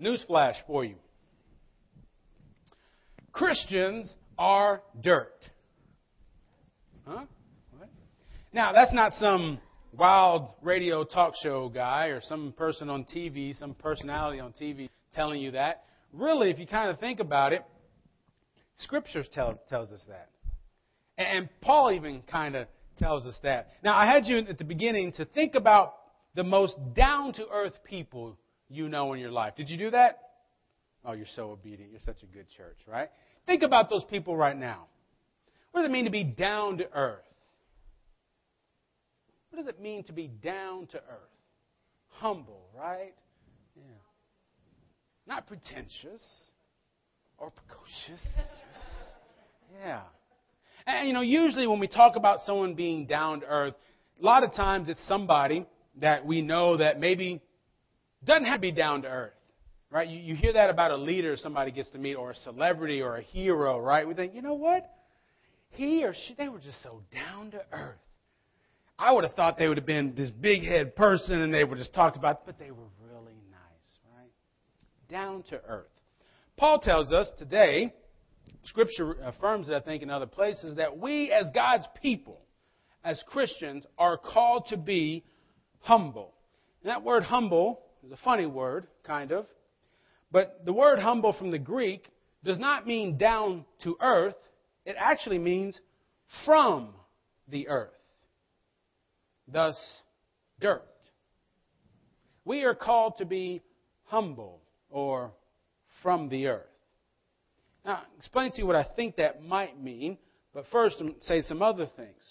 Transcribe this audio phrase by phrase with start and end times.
[0.00, 0.96] newsflash for you
[3.34, 5.34] Christians are dirt.
[7.04, 7.24] Huh?
[7.76, 7.88] What?
[8.52, 9.58] Now, that's not some
[9.92, 15.40] wild radio talk show guy or some person on TV, some personality on TV telling
[15.40, 15.84] you that.
[16.12, 17.64] Really, if you kind of think about it,
[18.76, 20.30] Scripture tell, tells us that.
[21.18, 22.68] And Paul even kind of
[22.98, 23.70] tells us that.
[23.82, 25.94] Now, I had you at the beginning to think about
[26.36, 28.38] the most down to earth people
[28.74, 29.54] you know in your life.
[29.56, 30.20] Did you do that?
[31.04, 31.90] Oh, you're so obedient.
[31.90, 33.10] You're such a good church, right?
[33.46, 34.86] Think about those people right now.
[35.72, 37.24] What does it mean to be down to earth?
[39.50, 41.34] What does it mean to be down to earth?
[42.08, 43.14] Humble, right?
[43.76, 43.82] Yeah.
[45.26, 46.22] Not pretentious
[47.38, 48.24] or precocious.
[49.84, 50.02] yeah.
[50.86, 53.74] And, you know, usually when we talk about someone being down to earth,
[54.20, 55.66] a lot of times it's somebody
[56.00, 57.40] that we know that maybe
[58.24, 59.32] doesn't have to be down to earth.
[59.90, 60.08] Right?
[60.08, 63.16] You, you hear that about a leader somebody gets to meet, or a celebrity, or
[63.16, 64.06] a hero, right?
[64.06, 64.90] We think, you know what?
[65.70, 67.98] He or she, they were just so down to earth.
[68.98, 71.76] I would have thought they would have been this big head person and they were
[71.76, 74.30] just talked about, but they were really nice, right?
[75.10, 75.86] Down to earth.
[76.56, 77.92] Paul tells us today,
[78.64, 82.40] Scripture affirms it, I think, in other places, that we as God's people,
[83.02, 85.24] as Christians, are called to be
[85.80, 86.32] humble.
[86.82, 89.46] And that word humble is a funny word, kind of.
[90.30, 92.10] But the word humble from the Greek
[92.44, 94.34] does not mean down to earth,
[94.84, 95.80] it actually means
[96.44, 96.90] from
[97.48, 97.94] the earth.
[99.48, 99.76] Thus,
[100.60, 100.82] dirt.
[102.44, 103.62] We are called to be
[104.04, 105.32] humble or
[106.02, 106.66] from the earth.
[107.84, 110.18] Now, I'll explain to you what I think that might mean,
[110.52, 112.22] but first, say some other things.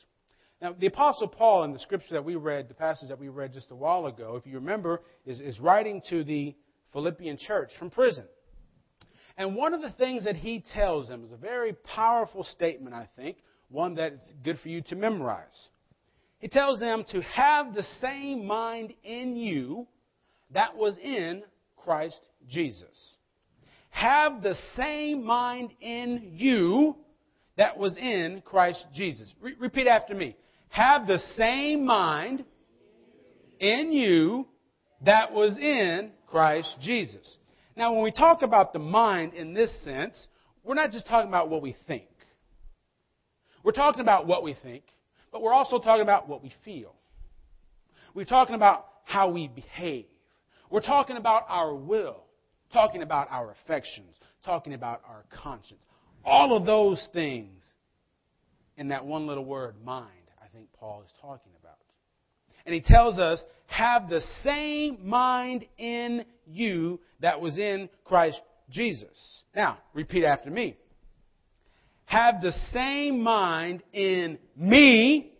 [0.63, 3.51] Now, the Apostle Paul in the scripture that we read, the passage that we read
[3.51, 6.55] just a while ago, if you remember, is, is writing to the
[6.93, 8.23] Philippian church from prison.
[9.35, 13.09] And one of the things that he tells them is a very powerful statement, I
[13.17, 15.67] think, one that's good for you to memorize.
[16.39, 19.85] He tells them to have the same mind in you
[20.51, 21.43] that was in
[21.75, 23.15] Christ Jesus.
[23.89, 26.95] Have the same mind in you
[27.57, 29.33] that was in Christ Jesus.
[29.41, 30.37] Re- repeat after me.
[30.73, 32.43] Have the same mind
[33.59, 34.47] in you
[35.05, 37.37] that was in Christ Jesus.
[37.77, 40.15] Now, when we talk about the mind in this sense,
[40.63, 42.07] we're not just talking about what we think.
[43.63, 44.85] We're talking about what we think,
[45.31, 46.95] but we're also talking about what we feel.
[48.15, 50.05] We're talking about how we behave.
[50.71, 52.23] We're talking about our will,
[52.71, 55.81] talking about our affections, talking about our conscience.
[56.25, 57.61] All of those things
[58.75, 60.09] in that one little word, mind,
[60.53, 61.77] think Paul is talking about.
[62.65, 69.43] And he tells us, have the same mind in you that was in Christ Jesus.
[69.55, 70.77] Now, repeat after me.
[72.05, 75.33] Have the same mind in me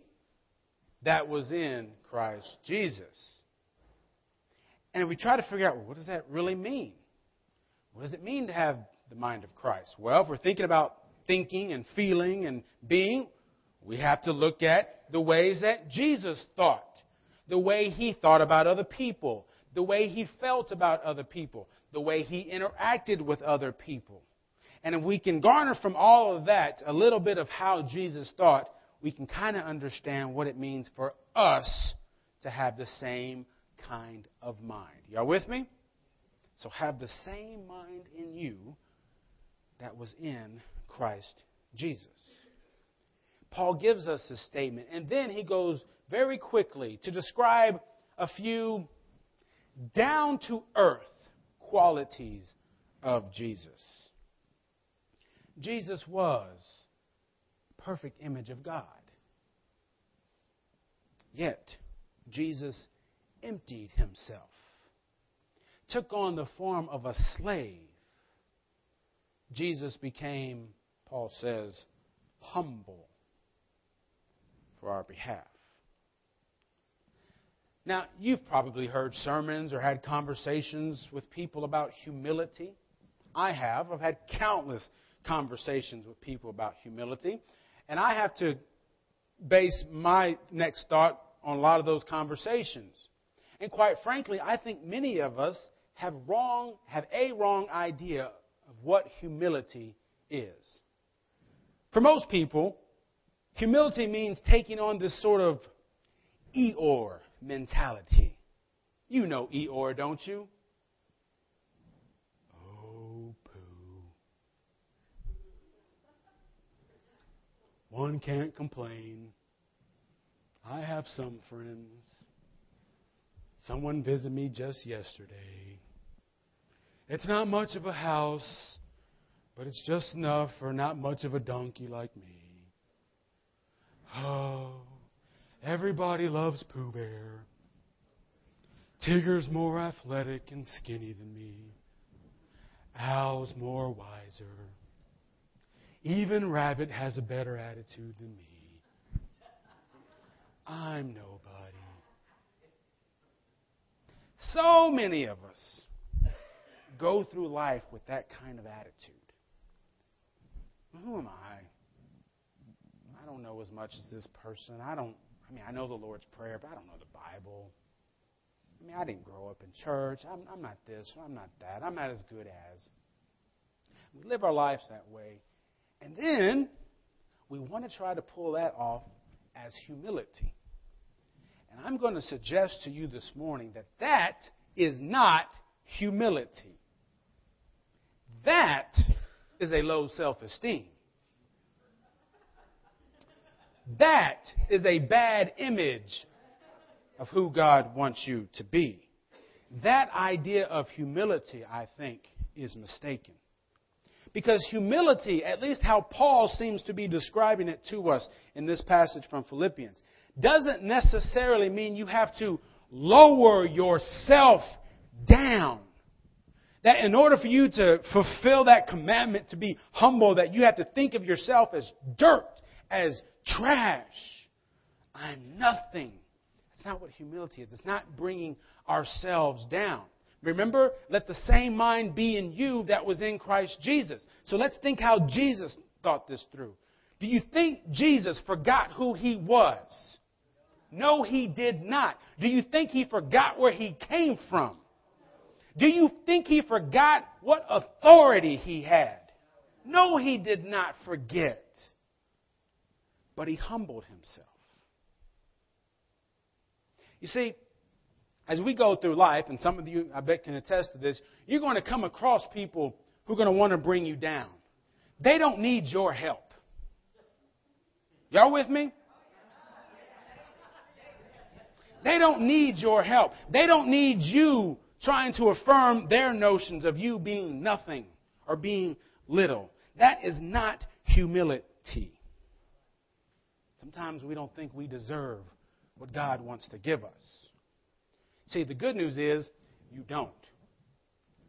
[1.03, 3.05] that was in Christ Jesus.
[4.93, 6.93] And if we try to figure out, well, what does that really mean?
[7.93, 8.77] What does it mean to have
[9.09, 9.95] the mind of Christ?
[9.97, 10.95] Well, if we're thinking about
[11.27, 13.27] thinking and feeling and being,
[13.85, 16.83] we have to look at the ways that Jesus thought
[17.47, 21.99] the way he thought about other people, the way he felt about other people, the
[21.99, 24.21] way he interacted with other people.
[24.83, 28.31] And if we can garner from all of that a little bit of how Jesus
[28.37, 28.69] thought,
[29.01, 31.93] we can kind of understand what it means for us
[32.43, 33.45] to have the same
[33.87, 34.87] kind of mind.
[35.09, 35.67] Y'all with me?
[36.61, 38.75] So have the same mind in you
[39.79, 41.33] that was in Christ
[41.75, 42.07] Jesus.
[43.53, 47.79] Paul gives us this statement, and then he goes very quickly to describe
[48.17, 48.87] a few
[49.93, 51.01] down to earth
[51.59, 52.51] qualities
[53.03, 54.09] of Jesus.
[55.59, 56.49] Jesus was
[57.77, 58.85] perfect image of God.
[61.31, 61.63] Yet
[62.31, 62.75] Jesus
[63.43, 64.49] emptied himself,
[65.89, 67.81] took on the form of a slave.
[69.51, 70.69] Jesus became,
[71.05, 71.79] Paul says,
[72.39, 73.09] humble
[74.83, 75.47] for our behalf.
[77.85, 82.73] Now, you've probably heard sermons or had conversations with people about humility.
[83.33, 83.91] I have.
[83.91, 84.87] I've had countless
[85.25, 87.39] conversations with people about humility.
[87.89, 88.55] And I have to
[89.47, 92.95] base my next thought on a lot of those conversations.
[93.59, 95.57] And quite frankly, I think many of us
[95.95, 98.31] have wrong have a wrong idea
[98.67, 99.95] of what humility
[100.29, 100.81] is.
[101.91, 102.77] For most people,
[103.55, 105.59] Humility means taking on this sort of
[106.55, 108.35] Eeyore mentality.
[109.09, 110.47] You know Eeyore, don't you?
[112.55, 114.03] Oh, Pooh.
[117.89, 119.27] One can't complain.
[120.65, 122.05] I have some friends.
[123.67, 125.79] Someone visited me just yesterday.
[127.07, 128.77] It's not much of a house,
[129.55, 132.42] but it's just enough for not much of a donkey like me.
[134.15, 134.73] Oh,
[135.63, 137.45] everybody loves Pooh Bear.
[139.05, 141.73] Tigger's more athletic and skinny than me.
[142.99, 144.69] Owl's more wiser.
[146.03, 148.53] Even Rabbit has a better attitude than me.
[150.67, 151.43] I'm nobody.
[154.53, 155.81] So many of us
[156.99, 159.15] go through life with that kind of attitude.
[161.03, 161.57] Who am I?
[163.33, 164.75] Don't know as much as this person.
[164.79, 165.15] I don't,
[165.49, 167.71] I mean, I know the Lord's Prayer, but I don't know the Bible.
[168.79, 170.19] I mean, I didn't grow up in church.
[170.31, 171.11] I'm, I'm not this.
[171.23, 171.81] I'm not that.
[171.83, 172.81] I'm not as good as.
[174.13, 175.41] We live our lives that way.
[175.99, 176.69] And then
[177.49, 179.01] we want to try to pull that off
[179.55, 180.53] as humility.
[181.71, 184.37] And I'm going to suggest to you this morning that that
[184.75, 185.47] is not
[185.85, 186.77] humility.
[188.45, 188.93] That
[189.59, 190.85] is a low self esteem.
[193.99, 194.39] That
[194.69, 196.25] is a bad image
[197.19, 199.07] of who God wants you to be.
[199.81, 202.21] That idea of humility, I think,
[202.55, 203.33] is mistaken.
[204.33, 208.81] Because humility, at least how Paul seems to be describing it to us in this
[208.81, 209.97] passage from Philippians,
[210.39, 212.59] doesn't necessarily mean you have to
[212.89, 214.61] lower yourself
[215.27, 215.79] down.
[216.83, 220.77] That in order for you to fulfill that commandment to be humble, that you have
[220.77, 222.45] to think of yourself as dirt,
[222.89, 224.05] as trash.
[225.15, 226.11] I'm nothing.
[226.71, 227.69] That's not what humility is.
[227.71, 228.55] It's not bringing
[228.89, 230.01] ourselves down.
[230.41, 234.21] Remember, let the same mind be in you that was in Christ Jesus.
[234.45, 236.73] So let's think how Jesus thought this through.
[237.19, 239.87] Do you think Jesus forgot who he was?
[240.91, 242.17] No, he did not.
[242.39, 244.75] Do you think he forgot where he came from?
[245.77, 249.19] Do you think he forgot what authority he had?
[249.85, 251.62] No, he did not forget.
[253.35, 254.47] But he humbled himself.
[257.19, 257.55] You see,
[258.47, 261.19] as we go through life, and some of you, I bet, can attest to this,
[261.47, 262.95] you're going to come across people
[263.25, 264.49] who are going to want to bring you down.
[265.19, 266.43] They don't need your help.
[268.29, 268.91] Y'all with me?
[272.03, 273.31] They don't need your help.
[273.49, 278.05] They don't need you trying to affirm their notions of you being nothing
[278.47, 278.97] or being
[279.27, 279.71] little.
[279.97, 282.13] That is not humility.
[283.83, 285.39] Sometimes we don't think we deserve
[285.97, 287.11] what God wants to give us.
[288.47, 289.49] See, the good news is
[289.91, 290.29] you don't.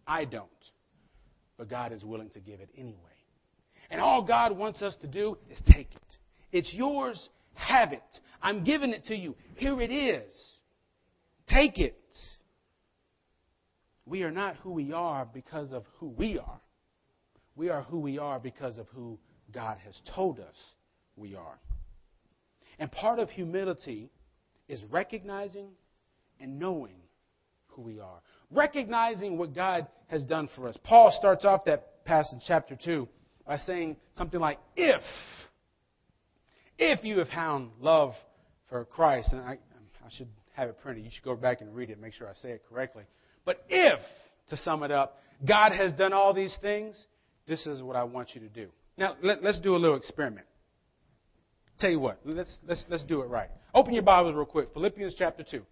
[0.05, 0.49] I don't.
[1.57, 2.97] But God is willing to give it anyway.
[3.89, 6.17] And all God wants us to do is take it.
[6.51, 7.29] It's yours.
[7.55, 8.03] Have it.
[8.43, 9.37] I'm giving it to you.
[9.55, 10.33] Here it is.
[11.47, 11.97] Take it.
[14.07, 16.61] We are not who we are because of who we are.
[17.55, 19.21] We are who we are because of who
[19.53, 20.57] God has told us
[21.17, 21.61] we are.
[22.79, 24.11] And part of humility
[24.69, 25.69] is recognizing
[26.41, 26.97] and knowing
[27.69, 28.21] who we are.
[28.51, 30.77] Recognizing what God has done for us.
[30.85, 33.09] Paul starts off that passage, chapter 2,
[33.47, 35.03] by saying something like, If,
[36.79, 38.15] if you have found love
[38.69, 41.91] for Christ, and I, I should have it printed, you should go back and read
[41.91, 43.05] it, make sure I say it correctly.
[43.45, 44.01] But if,
[44.51, 47.07] to sum it up, God has done all these things,
[47.47, 48.69] this is what I want you to do.
[48.97, 50.47] Now, let, us do a little experiment.
[51.79, 53.49] Tell you what, let's, let's, let's do it right.
[53.75, 54.73] Open your Bibles real quick.
[54.73, 55.63] Philippians chapter 2.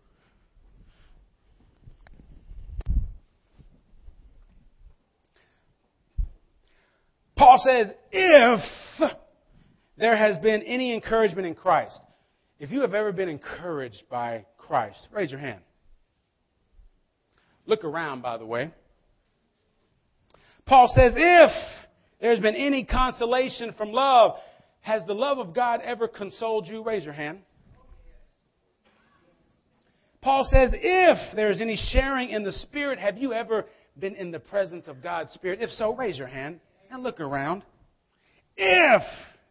[7.36, 8.60] Paul says, if
[9.96, 12.00] there has been any encouragement in Christ,
[12.58, 15.60] if you have ever been encouraged by Christ, raise your hand.
[17.66, 18.70] Look around, by the way.
[20.66, 21.50] Paul says, if
[22.20, 24.36] there's been any consolation from love,
[24.82, 26.84] has the love of God ever consoled you?
[26.84, 27.40] Raise your hand.
[30.20, 33.66] Paul says, if there's any sharing in the Spirit, have you ever
[33.98, 35.60] been in the presence of God's Spirit?
[35.60, 36.60] If so, raise your hand
[36.90, 37.62] and look around.
[38.56, 39.02] If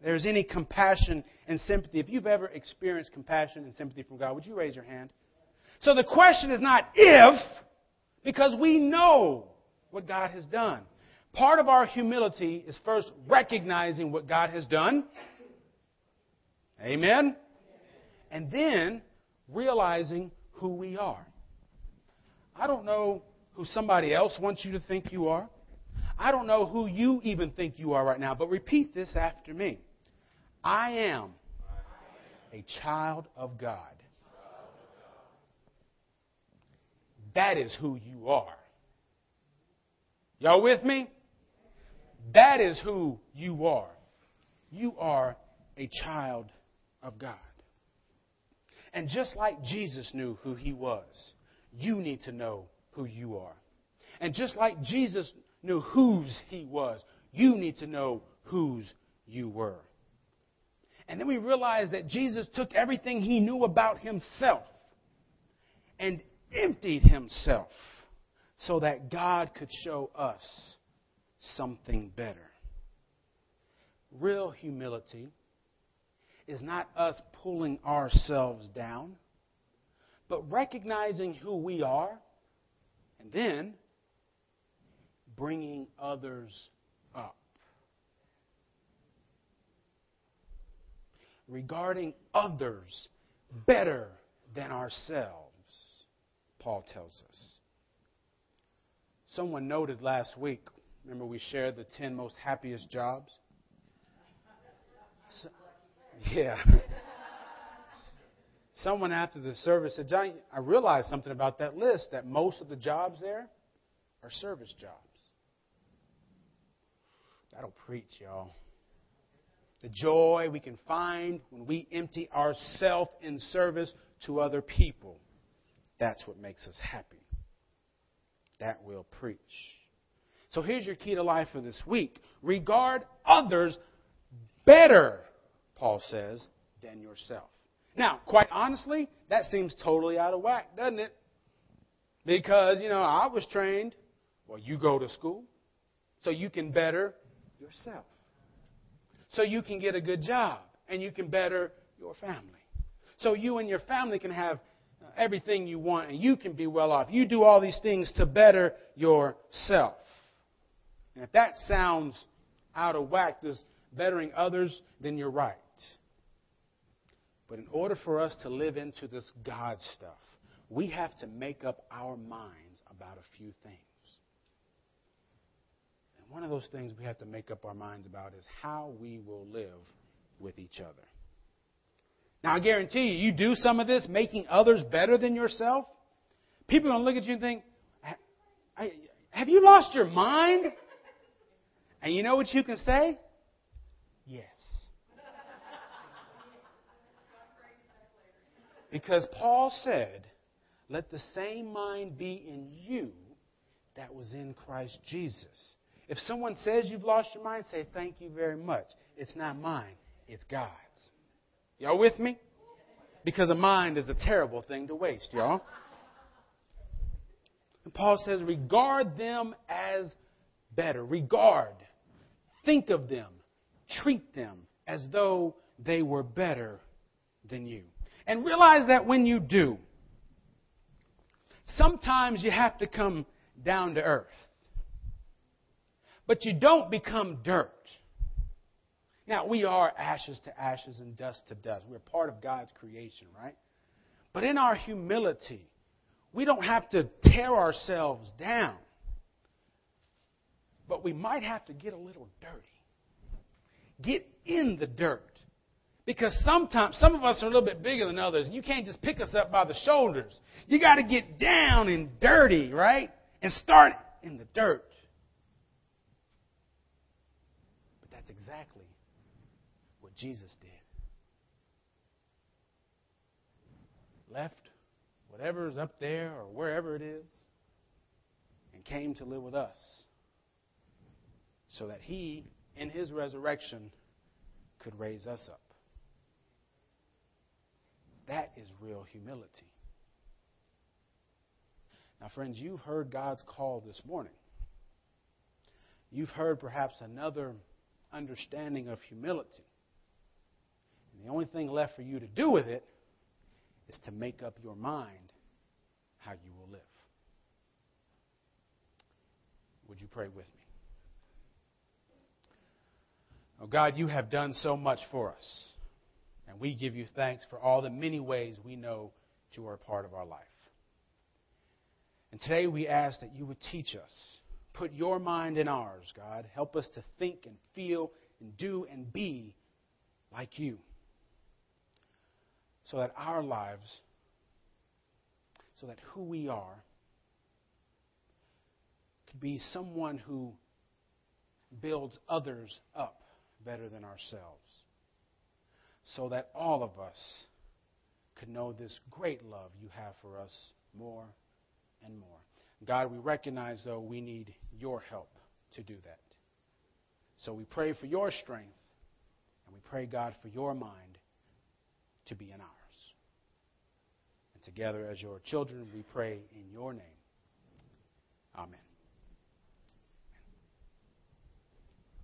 [0.02, 4.46] there's any compassion and sympathy, if you've ever experienced compassion and sympathy from God, would
[4.46, 5.10] you raise your hand?
[5.80, 7.40] So the question is not if,
[8.24, 9.48] because we know
[9.90, 10.80] what God has done.
[11.32, 15.04] Part of our humility is first recognizing what God has done.
[16.80, 17.36] Amen?
[18.30, 19.02] And then
[19.48, 21.26] realizing who we are.
[22.54, 23.22] I don't know
[23.54, 25.48] who somebody else wants you to think you are.
[26.18, 29.54] I don't know who you even think you are right now, but repeat this after
[29.54, 29.78] me.
[30.62, 31.30] I am
[32.52, 33.78] a child of God.
[37.34, 38.54] That is who you are.
[40.38, 41.08] Y'all with me?
[42.34, 43.90] That is who you are.
[44.70, 45.36] You are
[45.76, 46.46] a child
[47.02, 47.34] of God.
[48.94, 51.04] And just like Jesus knew who he was,
[51.72, 53.56] you need to know who you are.
[54.20, 55.30] And just like Jesus
[55.62, 57.00] knew whose he was,
[57.32, 58.92] you need to know whose
[59.26, 59.80] you were.
[61.08, 64.62] And then we realize that Jesus took everything he knew about himself
[65.98, 66.20] and
[66.54, 67.68] emptied himself
[68.58, 70.46] so that God could show us
[71.56, 72.50] something better.
[74.20, 75.32] Real humility
[76.46, 79.12] is not us pulling ourselves down,
[80.28, 82.18] but recognizing who we are
[83.20, 83.74] and then
[85.36, 86.68] bringing others
[87.14, 87.36] up.
[91.48, 93.08] Regarding others
[93.66, 94.08] better
[94.54, 95.52] than ourselves,
[96.58, 97.38] Paul tells us.
[99.34, 100.60] Someone noted last week,
[101.04, 103.30] remember we shared the 10 most happiest jobs?
[105.42, 105.48] So,
[106.32, 106.56] yeah.
[108.74, 112.68] Someone after the service said, John, I realized something about that list that most of
[112.68, 113.48] the jobs there
[114.22, 114.96] are service jobs.
[117.52, 118.50] That'll preach, y'all.
[119.82, 123.92] The joy we can find when we empty ourselves in service
[124.26, 125.18] to other people.
[125.98, 127.16] That's what makes us happy.
[128.58, 129.38] That will preach.
[130.52, 133.76] So here's your key to life for this week regard others
[134.64, 135.20] better,
[135.76, 136.46] Paul says,
[136.82, 137.48] than yourself.
[137.96, 141.14] Now, quite honestly, that seems totally out of whack, doesn't it?
[142.24, 143.94] Because, you know, I was trained,
[144.46, 145.44] well, you go to school
[146.22, 147.14] so you can better
[147.60, 148.04] yourself.
[149.30, 152.60] So you can get a good job and you can better your family.
[153.18, 154.58] So you and your family can have
[155.02, 157.08] uh, everything you want and you can be well off.
[157.10, 159.94] You do all these things to better yourself.
[161.14, 162.14] And if that sounds
[162.74, 163.62] out of whack, does
[163.96, 165.56] bettering others, then you're right.
[167.48, 170.16] But in order for us to live into this God stuff,
[170.70, 173.76] we have to make up our minds about a few things.
[176.18, 178.94] And one of those things we have to make up our minds about is how
[178.98, 179.68] we will live
[180.38, 181.06] with each other.
[182.42, 185.84] Now, I guarantee you, you do some of this, making others better than yourself,
[186.66, 187.62] people are going to look at you and think,
[189.30, 190.72] Have you lost your mind?
[192.02, 193.18] And you know what you can say?
[194.26, 194.48] Yes.
[198.90, 200.22] Because Paul said,
[200.90, 203.10] Let the same mind be in you
[203.96, 205.74] that was in Christ Jesus.
[206.08, 208.86] If someone says you've lost your mind, say, Thank you very much.
[209.16, 209.94] It's not mine,
[210.28, 210.70] it's God's.
[211.78, 212.38] Y'all with me?
[213.24, 215.62] Because a mind is a terrible thing to waste, y'all.
[217.84, 220.12] And Paul says, Regard them as
[220.76, 221.04] better.
[221.04, 221.74] Regard.
[222.64, 223.28] Think of them.
[224.02, 226.80] Treat them as though they were better
[227.48, 227.82] than you.
[228.26, 229.78] And realize that when you do,
[231.76, 233.26] sometimes you have to come
[233.64, 234.26] down to earth.
[236.26, 237.70] But you don't become dirt.
[239.26, 241.84] Now, we are ashes to ashes and dust to dust.
[241.88, 243.54] We're part of God's creation, right?
[244.32, 245.68] But in our humility,
[246.32, 248.74] we don't have to tear ourselves down.
[250.92, 252.68] But we might have to get a little dirty.
[254.02, 255.24] Get in the dirt.
[256.04, 258.84] Because sometimes, some of us are a little bit bigger than others, and you can't
[258.84, 260.38] just pick us up by the shoulders.
[260.66, 263.10] You got to get down and dirty, right?
[263.40, 264.84] And start in the dirt.
[268.02, 268.84] But that's exactly
[270.02, 270.68] what Jesus did.
[274.30, 274.54] Left
[275.30, 277.24] whatever is up there or wherever it is
[278.74, 279.72] and came to live with us
[281.72, 282.44] so that he,
[282.76, 283.90] in his resurrection,
[284.78, 285.60] could raise us up.
[288.28, 289.66] That is real humility.
[292.20, 294.32] Now, friends, you've heard God's call this morning.
[296.10, 297.54] You've heard perhaps another
[298.12, 299.64] understanding of humility.
[301.12, 302.84] And the only thing left for you to do with it
[303.88, 305.32] is to make up your mind
[306.18, 306.80] how you will live.
[309.88, 310.61] Would you pray with me?
[313.62, 315.68] Oh, God, you have done so much for us.
[316.48, 319.12] And we give you thanks for all the many ways we know
[319.52, 320.40] you are a part of our life.
[322.32, 324.10] And today we ask that you would teach us.
[324.72, 326.46] Put your mind in ours, God.
[326.54, 329.54] Help us to think and feel and do and be
[330.32, 330.78] like you
[332.86, 334.00] so that our lives,
[335.80, 336.82] so that who we are,
[339.30, 340.52] could be someone who
[341.80, 343.21] builds others up
[343.64, 344.62] better than ourselves,
[346.16, 347.46] so that all of us
[348.36, 350.52] could know this great love you have for us
[350.98, 351.24] more
[352.04, 352.28] and more.
[352.86, 355.30] God, we recognize, though, we need your help
[355.76, 356.18] to do that.
[357.38, 358.74] So we pray for your strength,
[359.66, 361.18] and we pray, God, for your mind
[362.26, 362.68] to be in ours.
[364.54, 367.02] And together, as your children, we pray in your name.
[368.56, 368.91] Amen.